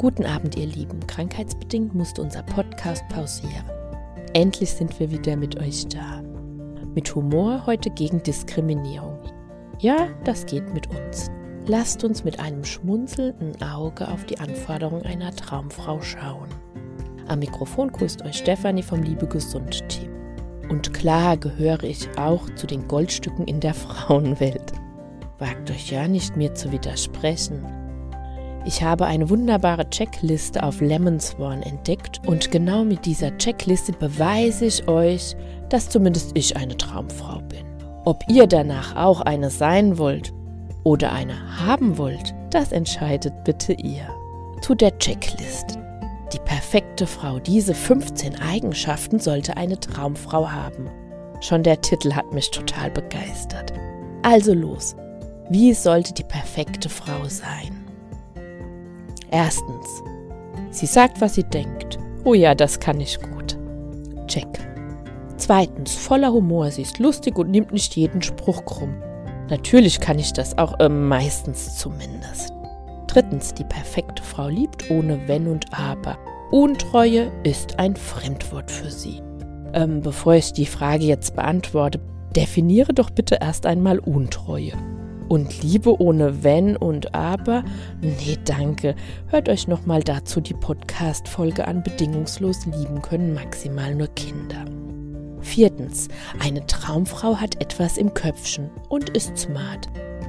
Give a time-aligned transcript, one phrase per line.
[0.00, 1.06] Guten Abend, ihr Lieben.
[1.06, 3.68] Krankheitsbedingt musste unser Podcast pausieren.
[4.32, 6.22] Endlich sind wir wieder mit euch da.
[6.94, 9.18] Mit Humor heute gegen Diskriminierung.
[9.78, 11.30] Ja, das geht mit uns.
[11.66, 16.48] Lasst uns mit einem schmunzelnden Auge auf die Anforderungen einer Traumfrau schauen.
[17.28, 20.08] Am Mikrofon grüßt euch Stefanie vom Liebe Gesund Team.
[20.70, 24.72] Und klar gehöre ich auch zu den Goldstücken in der Frauenwelt.
[25.38, 27.79] Wagt euch ja nicht mir zu widersprechen.
[28.64, 34.86] Ich habe eine wunderbare Checkliste auf Lemonsworn entdeckt und genau mit dieser Checkliste beweise ich
[34.86, 35.34] euch,
[35.70, 37.64] dass zumindest ich eine Traumfrau bin.
[38.04, 40.32] Ob ihr danach auch eine sein wollt
[40.84, 44.08] oder eine haben wollt, das entscheidet bitte ihr.
[44.60, 45.78] Zu der Checkliste.
[46.32, 50.90] Die perfekte Frau, diese 15 Eigenschaften sollte eine Traumfrau haben.
[51.40, 53.72] Schon der Titel hat mich total begeistert.
[54.22, 54.96] Also los,
[55.48, 57.79] wie sollte die perfekte Frau sein?
[59.30, 60.02] Erstens,
[60.70, 61.98] sie sagt, was sie denkt.
[62.24, 63.56] Oh ja, das kann ich gut.
[64.26, 64.48] Check.
[65.36, 68.94] Zweitens, voller Humor, sie ist lustig und nimmt nicht jeden Spruch krumm.
[69.48, 72.52] Natürlich kann ich das auch, äh, meistens zumindest.
[73.06, 76.18] Drittens, die perfekte Frau liebt ohne Wenn und Aber.
[76.50, 79.22] Untreue ist ein Fremdwort für sie.
[79.72, 82.00] Ähm, bevor ich die Frage jetzt beantworte,
[82.36, 84.72] definiere doch bitte erst einmal Untreue.
[85.30, 87.62] Und Liebe ohne Wenn und Aber?
[88.00, 88.96] Nee, danke.
[89.28, 91.84] Hört euch nochmal dazu die Podcast-Folge an.
[91.84, 94.64] Bedingungslos lieben können maximal nur Kinder.
[95.40, 96.08] Viertens,
[96.40, 99.88] eine Traumfrau hat etwas im Köpfchen und ist smart.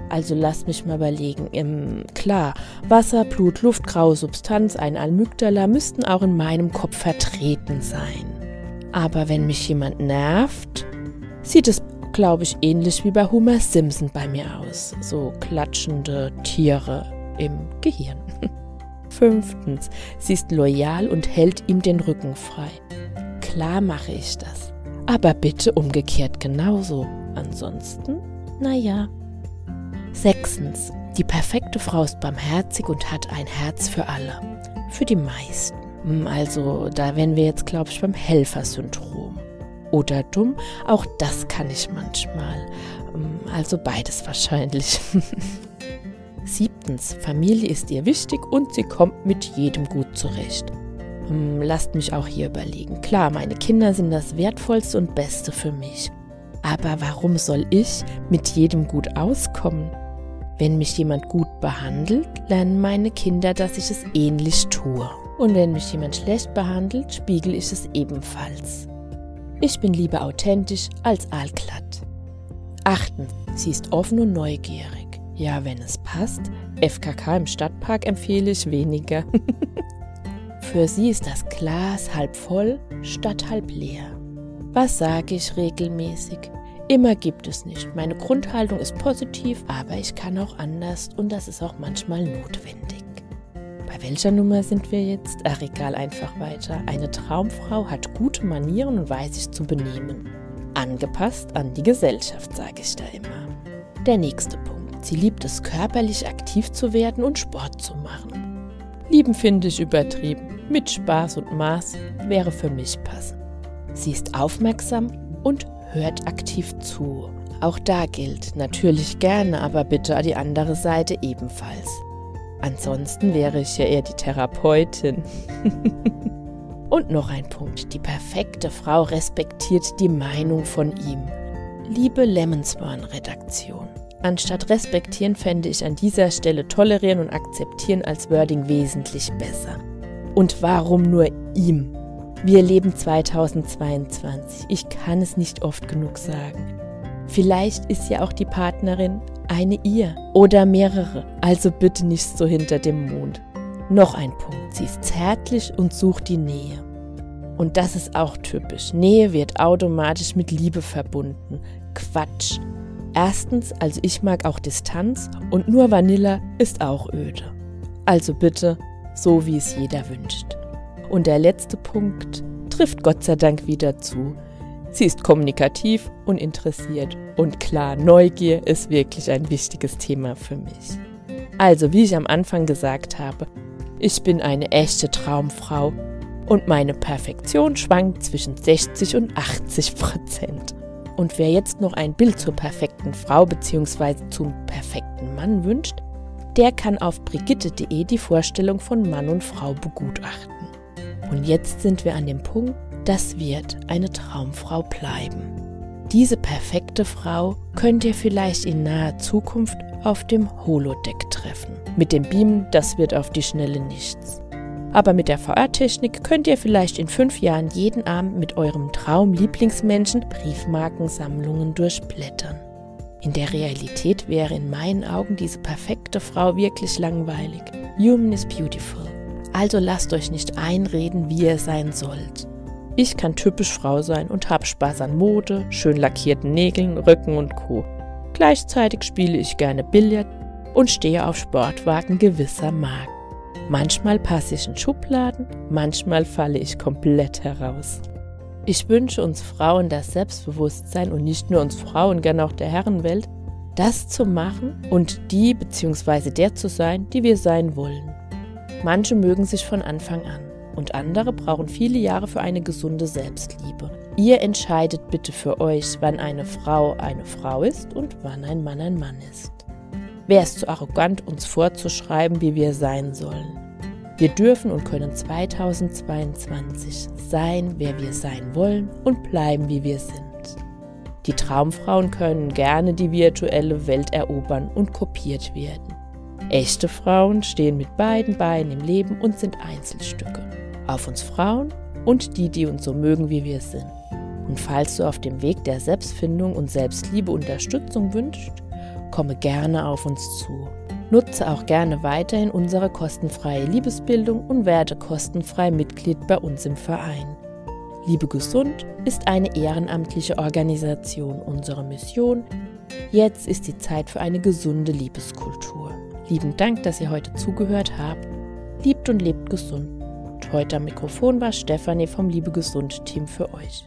[0.09, 1.47] Also lasst mich mal überlegen.
[1.47, 2.53] Im, klar,
[2.87, 8.25] Wasser, Blut, Luft, graue Substanz, ein Almygdala müssten auch in meinem Kopf vertreten sein.
[8.91, 10.85] Aber wenn mich jemand nervt,
[11.41, 11.81] sieht es
[12.13, 14.95] glaube ich, ähnlich wie bei Homer Simpson bei mir aus.
[15.01, 17.05] So klatschende Tiere
[17.37, 18.17] im Gehirn.
[19.09, 22.69] Fünftens, sie ist loyal und hält ihm den Rücken frei.
[23.41, 24.73] Klar mache ich das.
[25.07, 27.05] Aber bitte umgekehrt genauso.
[27.35, 28.17] Ansonsten,
[28.59, 29.09] naja.
[30.13, 34.39] Sechstens, die perfekte Frau ist barmherzig und hat ein Herz für alle.
[34.89, 35.77] Für die meisten.
[36.03, 39.37] Hm, also, da wären wir jetzt, glaube ich, beim Helfersyndrom
[39.91, 40.55] oder dumm.
[40.87, 42.67] Auch das kann ich manchmal.
[43.13, 44.99] Ähm, also beides wahrscheinlich.
[46.45, 50.71] Siebtens, Familie ist ihr wichtig und sie kommt mit jedem gut zurecht.
[51.29, 53.01] Ähm, lasst mich auch hier überlegen.
[53.01, 56.11] Klar, meine Kinder sind das Wertvollste und Beste für mich.
[56.63, 59.89] Aber warum soll ich mit jedem gut auskommen?
[60.57, 65.09] Wenn mich jemand gut behandelt, lernen meine Kinder, dass ich es ähnlich tue.
[65.39, 68.87] Und wenn mich jemand schlecht behandelt, spiegel ich es ebenfalls.
[69.63, 72.01] Ich bin lieber authentisch als allglatt.
[72.83, 75.21] Achtens, sie ist offen und neugierig.
[75.35, 76.41] Ja, wenn es passt.
[76.81, 79.23] FKK im Stadtpark empfehle ich weniger.
[80.61, 84.19] Für sie ist das Glas halb voll statt halb leer.
[84.73, 86.39] Was sage ich regelmäßig?
[86.87, 87.95] Immer gibt es nicht.
[87.95, 93.03] Meine Grundhaltung ist positiv, aber ich kann auch anders und das ist auch manchmal notwendig.
[94.01, 95.37] Welcher Nummer sind wir jetzt?
[95.43, 96.81] Ach, egal, einfach weiter.
[96.87, 100.27] Eine Traumfrau hat gute Manieren und weiß sich zu benehmen.
[100.73, 103.47] Angepasst an die Gesellschaft, sage ich da immer.
[104.07, 105.05] Der nächste Punkt.
[105.05, 108.71] Sie liebt es, körperlich aktiv zu werden und Sport zu machen.
[109.11, 110.59] Lieben finde ich übertrieben.
[110.67, 111.93] Mit Spaß und Maß
[112.27, 113.39] wäre für mich passend.
[113.93, 115.11] Sie ist aufmerksam
[115.43, 117.29] und hört aktiv zu.
[117.59, 122.01] Auch da gilt natürlich gerne, aber bitte die andere Seite ebenfalls.
[122.61, 125.23] Ansonsten wäre ich ja eher die Therapeutin.
[126.89, 127.93] Und noch ein Punkt.
[127.93, 131.23] Die perfekte Frau respektiert die Meinung von ihm.
[131.89, 133.87] Liebe Lemonsborn-Redaktion.
[134.23, 139.79] Anstatt respektieren fände ich an dieser Stelle tolerieren und akzeptieren als Wording wesentlich besser.
[140.35, 141.95] Und warum nur ihm?
[142.43, 144.65] Wir leben 2022.
[144.69, 146.79] Ich kann es nicht oft genug sagen.
[147.27, 152.79] Vielleicht ist ja auch die Partnerin eine ihr oder mehrere, also bitte nicht so hinter
[152.79, 153.41] dem Mond.
[153.89, 156.81] Noch ein Punkt, sie ist zärtlich und sucht die Nähe.
[157.57, 158.93] Und das ist auch typisch.
[158.93, 161.59] Nähe wird automatisch mit Liebe verbunden.
[161.93, 162.59] Quatsch.
[163.13, 167.43] Erstens, also ich mag auch Distanz und nur Vanilla ist auch öde.
[168.05, 168.77] Also bitte,
[169.15, 170.57] so wie es jeder wünscht.
[171.09, 174.33] Und der letzte Punkt trifft Gott sei Dank wieder zu.
[174.91, 177.17] Sie ist kommunikativ und interessiert.
[177.41, 180.99] Und klar, Neugier ist wirklich ein wichtiges Thema für mich.
[181.57, 183.47] Also, wie ich am Anfang gesagt habe,
[183.97, 185.91] ich bin eine echte Traumfrau
[186.45, 190.75] und meine Perfektion schwankt zwischen 60 und 80 Prozent.
[191.17, 194.17] Und wer jetzt noch ein Bild zur perfekten Frau bzw.
[194.29, 195.95] zum perfekten Mann wünscht,
[196.57, 200.67] der kann auf brigitte.de die Vorstellung von Mann und Frau begutachten.
[201.31, 205.60] Und jetzt sind wir an dem Punkt, das wird eine Traumfrau bleiben.
[206.11, 211.71] Diese perfekte Frau könnt ihr vielleicht in naher Zukunft auf dem Holodeck treffen.
[211.95, 214.41] Mit dem Beamen, das wird auf die Schnelle nichts.
[214.91, 220.25] Aber mit der VR-Technik könnt ihr vielleicht in fünf Jahren jeden Abend mit eurem Traum-Lieblingsmenschen
[220.27, 222.59] Briefmarkensammlungen durchblättern.
[223.21, 227.61] In der Realität wäre in meinen Augen diese perfekte Frau wirklich langweilig.
[227.97, 229.07] Human is beautiful.
[229.53, 232.50] Also lasst euch nicht einreden, wie ihr sein sollt.
[232.97, 237.55] Ich kann typisch Frau sein und habe Spaß an Mode, schön lackierten Nägeln, Röcken und
[237.55, 237.85] Co.
[238.33, 240.27] Gleichzeitig spiele ich gerne Billard
[240.73, 243.09] und stehe auf Sportwagen gewisser Marken.
[243.69, 248.01] Manchmal passe ich in Schubladen, manchmal falle ich komplett heraus.
[248.65, 253.29] Ich wünsche uns Frauen das Selbstbewusstsein und nicht nur uns Frauen, gern auch der Herrenwelt,
[253.75, 256.29] das zu machen und die bzw.
[256.29, 258.13] der zu sein, die wir sein wollen.
[258.83, 263.91] Manche mögen sich von Anfang an und andere brauchen viele Jahre für eine gesunde Selbstliebe.
[264.17, 268.81] Ihr entscheidet bitte für euch, wann eine Frau eine Frau ist und wann ein Mann
[268.81, 269.51] ein Mann ist.
[270.27, 273.59] Wer ist zu arrogant, uns vorzuschreiben, wie wir sein sollen?
[274.17, 280.21] Wir dürfen und können 2022 sein, wer wir sein wollen und bleiben, wie wir sind.
[281.25, 285.95] Die Traumfrauen können gerne die virtuelle Welt erobern und kopiert werden.
[286.49, 290.60] Echte Frauen stehen mit beiden Beinen im Leben und sind Einzelstücke.
[290.91, 291.73] Auf uns Frauen
[292.03, 293.85] und die, die uns so mögen, wie wir sind.
[294.49, 298.51] Und falls du auf dem Weg der Selbstfindung und Selbstliebe Unterstützung wünschst,
[299.11, 300.67] komme gerne auf uns zu.
[301.09, 307.37] Nutze auch gerne weiterhin unsere kostenfreie Liebesbildung und werde kostenfrei Mitglied bei uns im Verein.
[308.07, 311.41] Liebe Gesund ist eine ehrenamtliche Organisation.
[311.41, 312.43] Unsere Mission,
[313.11, 315.91] jetzt ist die Zeit für eine gesunde Liebeskultur.
[316.27, 318.27] Lieben Dank, dass ihr heute zugehört habt.
[318.83, 320.00] Liebt und lebt gesund.
[320.51, 323.85] Heute am Mikrofon war Stefanie vom Liebe Gesund Team für euch.